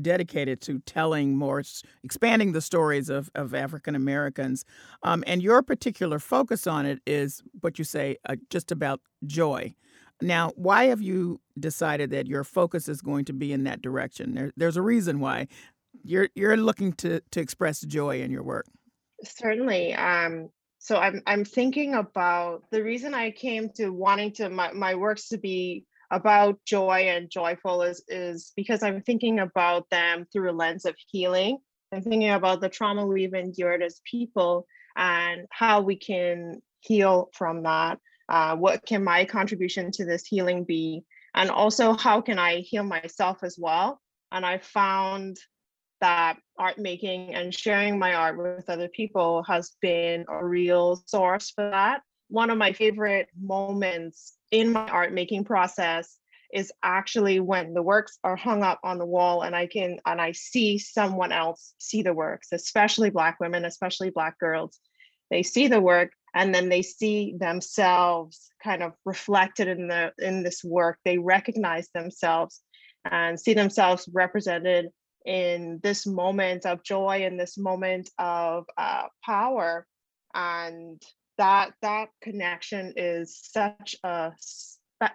dedicated 0.00 0.60
to 0.60 0.80
telling 0.80 1.36
more, 1.36 1.62
expanding 2.02 2.52
the 2.52 2.60
stories 2.60 3.08
of, 3.08 3.30
of 3.34 3.54
African 3.54 3.94
Americans. 3.94 4.64
Um, 5.02 5.24
and 5.26 5.42
your 5.42 5.62
particular 5.62 6.18
focus 6.18 6.66
on 6.66 6.86
it 6.86 7.00
is 7.06 7.42
what 7.60 7.78
you 7.78 7.84
say, 7.84 8.18
uh, 8.28 8.36
just 8.50 8.70
about 8.70 9.00
joy. 9.24 9.74
Now, 10.22 10.52
why 10.56 10.84
have 10.84 11.02
you 11.02 11.40
decided 11.58 12.10
that 12.10 12.26
your 12.26 12.44
focus 12.44 12.88
is 12.88 13.00
going 13.00 13.26
to 13.26 13.32
be 13.32 13.52
in 13.52 13.64
that 13.64 13.82
direction? 13.82 14.34
There, 14.34 14.52
there's 14.56 14.76
a 14.76 14.82
reason 14.82 15.20
why 15.20 15.48
you're 16.04 16.28
you're 16.34 16.56
looking 16.56 16.92
to 16.94 17.20
to 17.30 17.40
express 17.40 17.80
joy 17.80 18.20
in 18.20 18.30
your 18.30 18.42
work. 18.42 18.66
Certainly. 19.24 19.94
Um, 19.94 20.50
so 20.78 20.96
I'm 20.96 21.22
I'm 21.26 21.44
thinking 21.44 21.94
about 21.94 22.62
the 22.70 22.82
reason 22.82 23.14
I 23.14 23.30
came 23.30 23.70
to 23.76 23.90
wanting 23.90 24.32
to 24.34 24.48
my, 24.48 24.72
my 24.72 24.94
works 24.94 25.28
to 25.28 25.38
be 25.38 25.84
about 26.10 26.60
joy 26.64 27.06
and 27.08 27.28
joyful 27.30 27.82
is 27.82 28.02
is 28.08 28.52
because 28.56 28.82
I'm 28.82 29.02
thinking 29.02 29.40
about 29.40 29.90
them 29.90 30.26
through 30.32 30.50
a 30.50 30.52
lens 30.52 30.84
of 30.84 30.94
healing. 31.10 31.58
I'm 31.92 32.02
thinking 32.02 32.30
about 32.30 32.60
the 32.60 32.68
trauma 32.68 33.06
we've 33.06 33.34
endured 33.34 33.82
as 33.82 34.00
people 34.10 34.66
and 34.96 35.46
how 35.50 35.82
we 35.82 35.96
can 35.96 36.62
heal 36.80 37.30
from 37.32 37.64
that 37.64 37.98
uh, 38.28 38.56
what 38.56 38.84
can 38.84 39.04
my 39.04 39.24
contribution 39.24 39.90
to 39.92 40.04
this 40.04 40.26
healing 40.26 40.64
be? 40.64 41.04
And 41.34 41.50
also 41.50 41.92
how 41.92 42.20
can 42.20 42.38
i 42.38 42.60
heal 42.60 42.82
myself 42.82 43.38
as 43.42 43.56
well? 43.58 44.00
And 44.32 44.44
i 44.44 44.58
found 44.58 45.38
that 46.00 46.38
art 46.58 46.78
making 46.78 47.34
and 47.34 47.54
sharing 47.54 47.98
my 47.98 48.14
art 48.14 48.38
with 48.38 48.68
other 48.68 48.88
people 48.88 49.42
has 49.44 49.72
been 49.80 50.24
a 50.28 50.44
real 50.44 51.02
source 51.06 51.50
for 51.50 51.70
that. 51.70 52.02
One 52.28 52.50
of 52.50 52.58
my 52.58 52.72
favorite 52.72 53.28
moments 53.40 54.34
in 54.50 54.72
my 54.72 54.88
art 54.88 55.12
making 55.12 55.44
process 55.44 56.18
is 56.52 56.72
actually 56.82 57.40
when 57.40 57.74
the 57.74 57.82
works 57.82 58.18
are 58.24 58.36
hung 58.36 58.62
up 58.62 58.80
on 58.84 58.98
the 58.98 59.06
wall 59.06 59.42
and 59.42 59.54
i 59.54 59.66
can 59.66 59.98
and 60.06 60.20
i 60.20 60.30
see 60.30 60.78
someone 60.78 61.32
else 61.32 61.74
see 61.78 62.02
the 62.02 62.14
works 62.14 62.48
especially 62.52 63.10
black 63.10 63.40
women 63.40 63.64
especially 63.64 64.10
black 64.10 64.38
girls. 64.38 64.78
They 65.30 65.42
see 65.42 65.66
the 65.66 65.80
work 65.80 66.12
and 66.36 66.54
then 66.54 66.68
they 66.68 66.82
see 66.82 67.34
themselves 67.38 68.50
kind 68.62 68.82
of 68.82 68.92
reflected 69.06 69.68
in 69.68 69.88
the 69.88 70.12
in 70.18 70.42
this 70.42 70.62
work. 70.62 70.98
They 71.02 71.16
recognize 71.16 71.88
themselves 71.94 72.60
and 73.10 73.40
see 73.40 73.54
themselves 73.54 74.06
represented 74.12 74.90
in 75.24 75.80
this 75.82 76.06
moment 76.06 76.66
of 76.66 76.84
joy 76.84 77.24
in 77.24 77.38
this 77.38 77.56
moment 77.56 78.10
of 78.18 78.66
uh, 78.76 79.04
power. 79.24 79.86
And 80.34 81.02
that 81.38 81.72
that 81.80 82.10
connection 82.20 82.92
is 82.96 83.40
such 83.42 83.96
a 84.04 84.32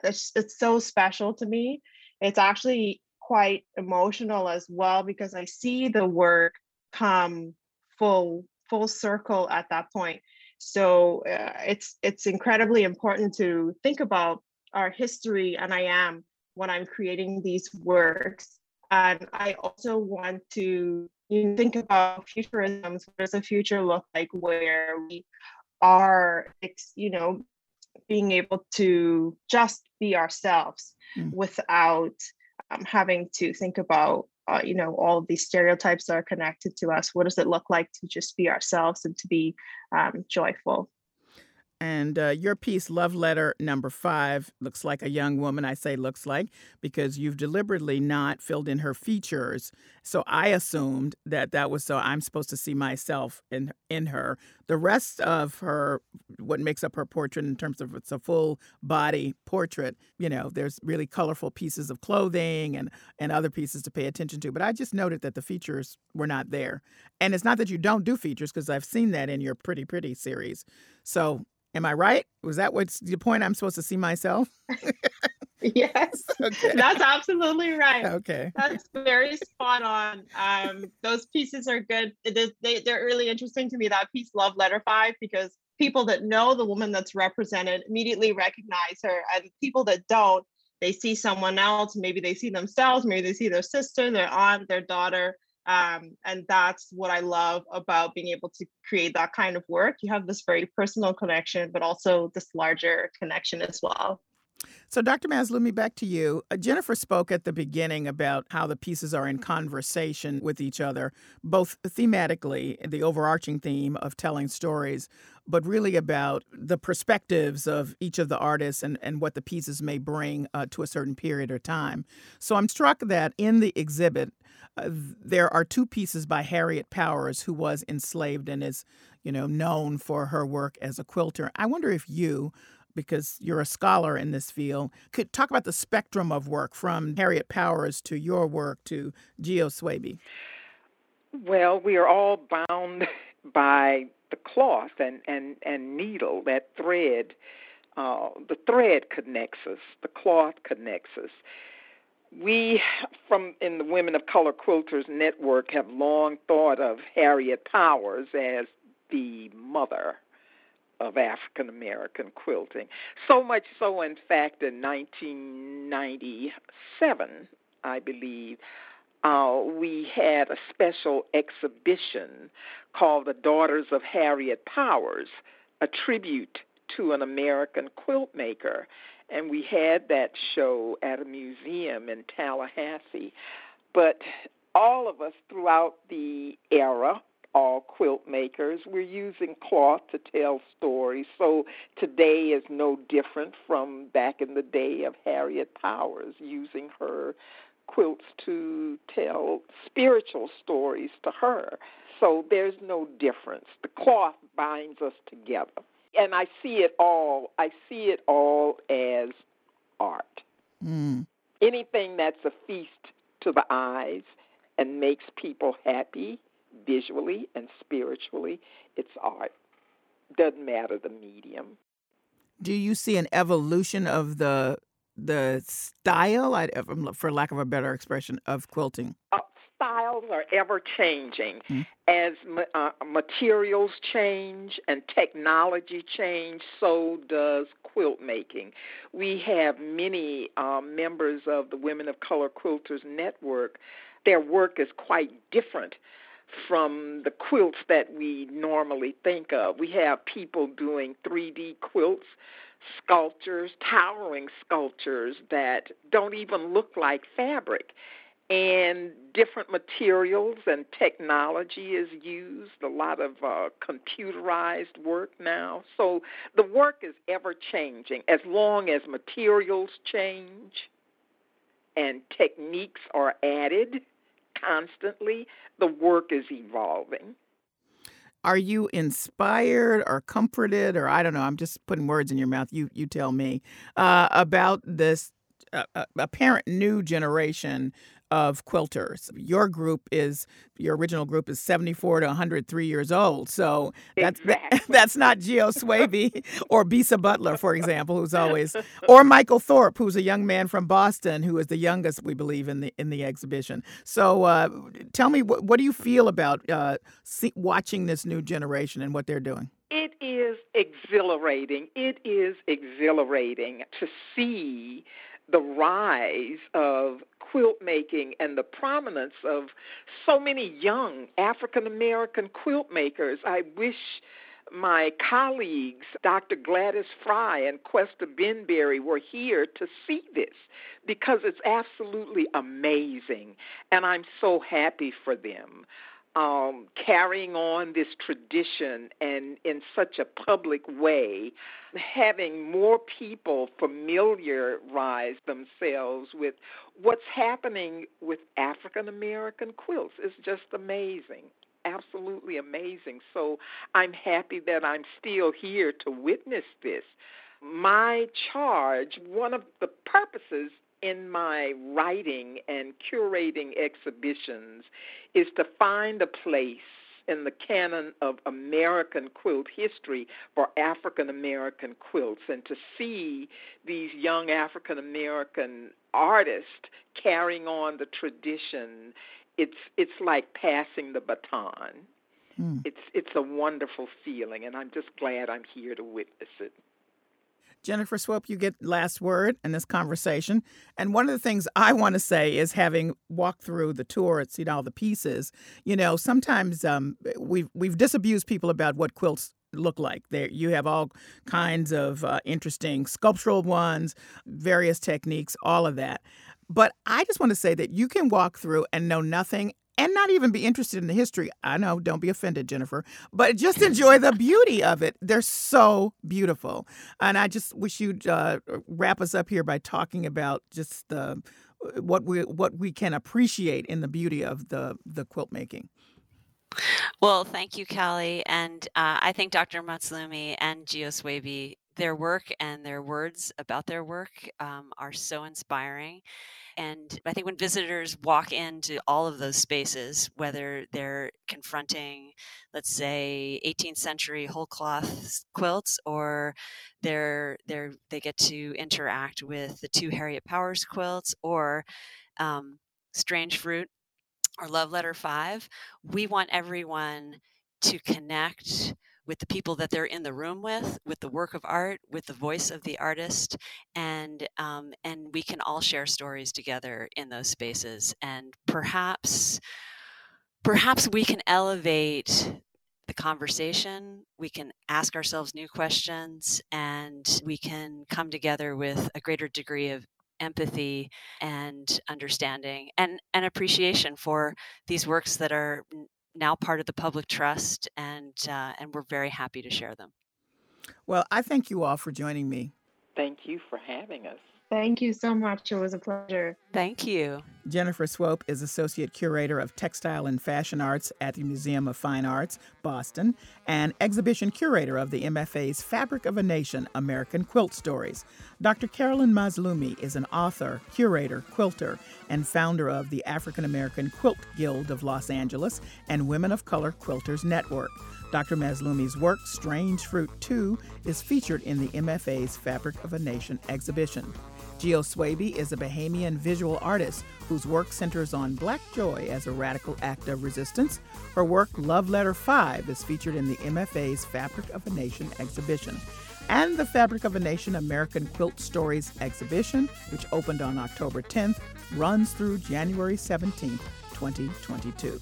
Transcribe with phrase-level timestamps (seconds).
[0.03, 1.83] it's, it's so special to me.
[2.19, 6.53] It's actually quite emotional as well because i see the work
[6.91, 7.53] come
[7.97, 10.21] full full circle at that point
[10.63, 14.43] so uh, it's it's incredibly important to think about
[14.75, 18.59] our history, and I am when I'm creating these works.
[18.91, 23.07] And I also want to you know, think about futurisms.
[23.07, 25.25] What does the future look like where we
[25.81, 26.53] are,
[26.95, 27.43] you know,
[28.07, 31.33] being able to just be ourselves mm.
[31.33, 32.13] without
[32.69, 36.89] um, having to think about uh, you know all these stereotypes that are connected to
[36.89, 39.55] us what does it look like to just be ourselves and to be
[39.95, 40.89] um, joyful
[41.81, 45.65] and uh, your piece, Love Letter Number Five, looks like a young woman.
[45.65, 49.71] I say looks like because you've deliberately not filled in her features.
[50.03, 54.37] So I assumed that that was so I'm supposed to see myself in in her.
[54.67, 56.01] The rest of her,
[56.39, 60.51] what makes up her portrait in terms of it's a full body portrait, you know,
[60.53, 64.51] there's really colorful pieces of clothing and and other pieces to pay attention to.
[64.51, 66.83] But I just noted that the features were not there.
[67.19, 69.83] And it's not that you don't do features because I've seen that in your Pretty
[69.83, 70.63] Pretty series.
[71.03, 71.41] So
[71.73, 72.25] Am I right?
[72.43, 74.49] Was that what's the point I'm supposed to see myself?
[75.61, 76.23] yes.
[76.41, 76.71] Okay.
[76.73, 78.03] That's absolutely right.
[78.03, 78.51] Okay.
[78.55, 80.23] That's very spot on.
[80.35, 82.13] Um, those pieces are good.
[82.23, 83.87] They, they're really interesting to me.
[83.87, 88.99] That piece, Love Letter 5, because people that know the woman that's represented immediately recognize
[89.03, 89.21] her.
[89.35, 90.43] And people that don't,
[90.79, 91.95] they see someone else.
[91.95, 93.05] Maybe they see themselves.
[93.05, 97.63] Maybe they see their sister, their aunt, their daughter um, and that's what I love
[97.71, 99.97] about being able to create that kind of work.
[100.01, 104.21] You have this very personal connection, but also this larger connection as well.
[104.89, 105.27] So, Dr.
[105.27, 106.43] Mazloomi, back to you.
[106.51, 110.81] Uh, Jennifer spoke at the beginning about how the pieces are in conversation with each
[110.81, 111.13] other,
[111.43, 115.07] both thematically, the overarching theme of telling stories,
[115.47, 119.81] but really about the perspectives of each of the artists and, and what the pieces
[119.81, 122.05] may bring uh, to a certain period or time.
[122.39, 124.33] So, I'm struck that in the exhibit,
[124.77, 128.85] uh, there are two pieces by Harriet Powers, who was enslaved and is,
[129.23, 131.51] you know, known for her work as a quilter.
[131.55, 132.53] I wonder if you,
[132.95, 137.15] because you're a scholar in this field, could talk about the spectrum of work from
[137.17, 139.11] Harriet Powers to your work to
[139.41, 140.19] Gio Swaby.
[141.33, 143.07] Well, we are all bound
[143.53, 147.33] by the cloth and, and, and needle, that thread.
[147.97, 151.29] Uh, the thread connects us, the cloth connects us
[152.39, 152.79] we
[153.27, 158.67] from in the Women of Color Quilters Network have long thought of Harriet Powers as
[159.09, 160.15] the mother
[160.99, 162.87] of African American quilting.
[163.27, 167.47] So much so, in fact, in 1997,
[167.83, 168.59] I believe,
[169.23, 172.49] uh, we had a special exhibition
[172.93, 175.27] called The Daughters of Harriet Powers,
[175.81, 176.59] a tribute
[176.95, 178.87] to an American quilt maker
[179.31, 183.33] and we had that show at a museum in Tallahassee.
[183.93, 184.21] But
[184.75, 187.21] all of us throughout the era,
[187.53, 191.25] all quilt makers, we're using cloth to tell stories.
[191.37, 191.65] So
[191.97, 197.35] today is no different from back in the day of Harriet Powers using her
[197.87, 201.77] quilts to tell spiritual stories to her.
[202.19, 203.65] So there's no difference.
[203.81, 205.71] The cloth binds us together
[206.17, 207.51] and I see it all.
[207.57, 209.29] I see it all as
[209.99, 210.41] art.
[210.83, 211.25] Mm.
[211.61, 212.89] Anything that's a feast
[213.41, 214.23] to the eyes
[214.77, 216.39] and makes people happy
[216.85, 218.59] visually and spiritually,
[218.97, 219.51] it's art.
[220.37, 221.77] Doesn't matter the medium.
[222.61, 224.77] Do you see an evolution of the
[225.17, 226.55] the style,
[227.13, 229.15] for lack of a better expression, of quilting?
[229.31, 229.39] Uh,
[230.31, 231.81] are ever changing mm-hmm.
[232.07, 232.33] as
[232.73, 238.71] uh, materials change and technology change so does quilt making.
[239.13, 243.79] We have many um, members of the women of color quilters network.
[244.25, 245.95] Their work is quite different
[246.67, 249.79] from the quilts that we normally think of.
[249.79, 252.25] We have people doing 3d quilts
[253.03, 257.91] sculptures towering sculptures that don't even look like fabric
[258.51, 265.83] and different materials and technology is used, a lot of uh, computerized work now.
[265.95, 266.21] So
[266.57, 270.89] the work is ever changing as long as materials change
[271.95, 274.01] and techniques are added
[274.59, 275.47] constantly,
[275.79, 277.35] the work is evolving.
[278.43, 281.41] Are you inspired or comforted, or I don't know?
[281.41, 282.69] I'm just putting words in your mouth.
[282.71, 283.61] You you tell me
[283.95, 285.31] uh, about this
[285.71, 287.93] uh, uh apparent new generation
[288.31, 289.29] of quilters.
[289.35, 293.49] Your group is your original group is 74 to 103 years old.
[293.49, 294.79] So that's exactly.
[294.89, 298.75] that's not Gio Swaby or Bisa Butler, for example, who's always
[299.07, 302.67] or Michael Thorpe, who's a young man from Boston who is the youngest, we believe,
[302.67, 303.83] in the in the exhibition.
[304.05, 304.69] So uh,
[305.13, 309.13] tell me, what, what do you feel about uh, see, watching this new generation and
[309.13, 309.69] what they're doing?
[309.89, 311.89] It is exhilarating.
[311.95, 315.03] It is exhilarating to see
[315.51, 319.65] the rise of quilt making and the prominence of
[320.25, 323.39] so many young African American quilt makers.
[323.45, 323.95] I wish
[324.71, 326.55] my colleagues, Dr.
[326.55, 330.55] Gladys Fry and Cuesta Benberry, were here to see this
[331.05, 333.55] because it's absolutely amazing.
[333.91, 335.85] And I'm so happy for them.
[336.33, 341.51] Um, carrying on this tradition and in such a public way,
[341.95, 346.53] having more people familiarize themselves with
[347.01, 351.43] what's happening with African American quilts is just amazing
[351.85, 353.19] absolutely amazing.
[353.33, 353.57] So
[353.95, 357.03] I'm happy that I'm still here to witness this.
[357.61, 364.83] My charge, one of the purposes in my writing and curating exhibitions,
[365.33, 366.77] is to find a place
[367.27, 373.47] in the canon of American quilt history for African American quilts and to see
[373.85, 376.89] these young African American artists
[377.21, 379.13] carrying on the tradition
[379.57, 382.07] it's it's like passing the baton.
[382.59, 382.81] Mm.
[382.85, 386.73] It's it's a wonderful feeling, and I'm just glad I'm here to witness it.
[387.83, 390.63] Jennifer Swope, you get last word in this conversation.
[390.97, 394.39] And one of the things I want to say is having walked through the tour
[394.39, 395.51] and seen all the pieces,
[395.83, 400.23] you know, sometimes um, we've, we've disabused people about what quilts look like.
[400.29, 401.11] There, you have all
[401.45, 404.15] kinds of uh, interesting sculptural ones,
[404.45, 406.21] various techniques, all of that.
[406.69, 410.13] But I just want to say that you can walk through and know nothing and
[410.15, 411.49] not even be interested in the history.
[411.63, 415.15] I know, don't be offended, Jennifer, but just enjoy the beauty of it.
[415.21, 416.87] They're so beautiful.
[417.19, 421.41] And I just wish you'd uh, wrap us up here by talking about just the
[421.99, 425.89] what we what we can appreciate in the beauty of the the quilt making.
[427.21, 429.83] Well, thank you, Callie, and uh, I think Dr.
[429.83, 435.43] Mazloomi and Gio Swaby, their work and their words about their work um, are so
[435.43, 436.21] inspiring.
[436.77, 442.31] And I think when visitors walk into all of those spaces, whether they're confronting,
[442.73, 446.55] let's say, 18th century whole cloth quilts, or
[447.01, 451.83] they're they're they get to interact with the two Harriet Powers quilts, or
[452.39, 452.79] um,
[453.13, 453.89] Strange Fruit,
[454.59, 455.67] or Love Letter Five,
[456.03, 457.37] we want everyone
[457.81, 458.93] to connect
[459.27, 462.25] with the people that they're in the room with, with the work of art, with
[462.25, 463.57] the voice of the artist,
[463.95, 468.13] and um, and we can all share stories together in those spaces.
[468.21, 469.59] And perhaps,
[470.63, 472.53] perhaps we can elevate
[473.07, 474.23] the conversation.
[474.37, 479.89] We can ask ourselves new questions, and we can come together with a greater degree
[479.89, 480.05] of
[480.39, 484.55] empathy and understanding and, and appreciation for
[484.87, 485.83] these works that are
[486.35, 490.11] now part of the public trust, and uh, and we're very happy to share them.
[491.07, 492.73] Well, I thank you all for joining me.
[493.15, 494.39] Thank you for having us.
[494.69, 495.71] Thank you so much.
[495.71, 496.57] It was a pleasure.
[496.73, 497.43] Thank you.
[497.67, 502.25] Jennifer Swope is Associate Curator of Textile and Fashion Arts at the Museum of Fine
[502.25, 503.35] Arts, Boston,
[503.67, 508.25] and Exhibition Curator of the MFA's Fabric of a Nation American Quilt Stories.
[508.61, 508.87] Dr.
[508.87, 514.89] Carolyn Mazloomi is an author, curator, quilter, and founder of the African American Quilt Guild
[514.89, 517.91] of Los Angeles and Women of Color Quilters Network.
[518.31, 518.55] Dr.
[518.55, 524.33] Mazloomi's work, Strange Fruit 2, is featured in the MFA's Fabric of a Nation exhibition.
[524.81, 529.51] Gio Swaby is a Bahamian visual artist whose work centers on Black joy as a
[529.51, 530.99] radical act of resistance.
[531.35, 536.01] Her work, Love Letter 5, is featured in the MFA's Fabric of a Nation exhibition.
[536.49, 541.59] And the Fabric of a Nation American Quilt Stories exhibition, which opened on October 10th,
[541.95, 543.81] runs through January 17th,
[544.15, 545.21] 2022.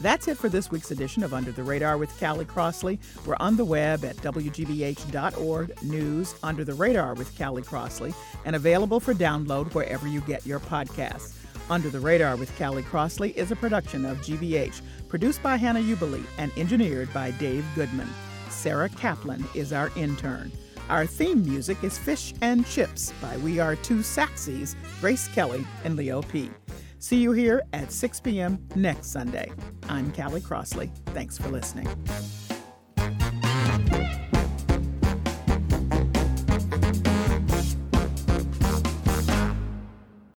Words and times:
That's 0.00 0.28
it 0.28 0.38
for 0.38 0.48
this 0.48 0.70
week's 0.70 0.90
edition 0.90 1.22
of 1.22 1.34
Under 1.34 1.52
the 1.52 1.62
Radar 1.62 1.98
with 1.98 2.18
Callie 2.18 2.46
Crossley. 2.46 2.98
We're 3.26 3.36
on 3.38 3.56
the 3.56 3.66
web 3.66 4.02
at 4.02 4.16
WGBH.org, 4.16 5.82
news 5.82 6.34
Under 6.42 6.64
the 6.64 6.72
Radar 6.72 7.12
with 7.12 7.36
Callie 7.36 7.60
Crossley, 7.60 8.14
and 8.46 8.56
available 8.56 8.98
for 8.98 9.12
download 9.12 9.74
wherever 9.74 10.08
you 10.08 10.22
get 10.22 10.46
your 10.46 10.58
podcasts. 10.58 11.34
Under 11.68 11.90
the 11.90 12.00
Radar 12.00 12.36
with 12.36 12.56
Callie 12.58 12.82
Crossley 12.82 13.36
is 13.36 13.50
a 13.50 13.56
production 13.56 14.06
of 14.06 14.16
GBH, 14.22 14.80
produced 15.10 15.42
by 15.42 15.58
Hannah 15.58 15.80
Uebele 15.80 16.24
and 16.38 16.50
engineered 16.56 17.12
by 17.12 17.32
Dave 17.32 17.66
Goodman. 17.74 18.08
Sarah 18.48 18.88
Kaplan 18.88 19.44
is 19.54 19.70
our 19.74 19.90
intern. 19.96 20.50
Our 20.88 21.04
theme 21.04 21.44
music 21.44 21.84
is 21.84 21.98
Fish 21.98 22.32
and 22.40 22.66
Chips 22.66 23.12
by 23.20 23.36
We 23.36 23.60
Are 23.60 23.76
Two 23.76 23.98
Saxies, 23.98 24.76
Grace 25.02 25.28
Kelly 25.28 25.66
and 25.84 25.94
Leo 25.94 26.22
P. 26.22 26.48
See 27.00 27.16
you 27.16 27.32
here 27.32 27.62
at 27.72 27.90
6 27.90 28.20
p.m. 28.20 28.62
next 28.76 29.06
Sunday. 29.06 29.50
I'm 29.88 30.12
Callie 30.12 30.42
Crossley. 30.42 30.90
Thanks 31.06 31.38
for 31.38 31.48
listening. 31.48 31.88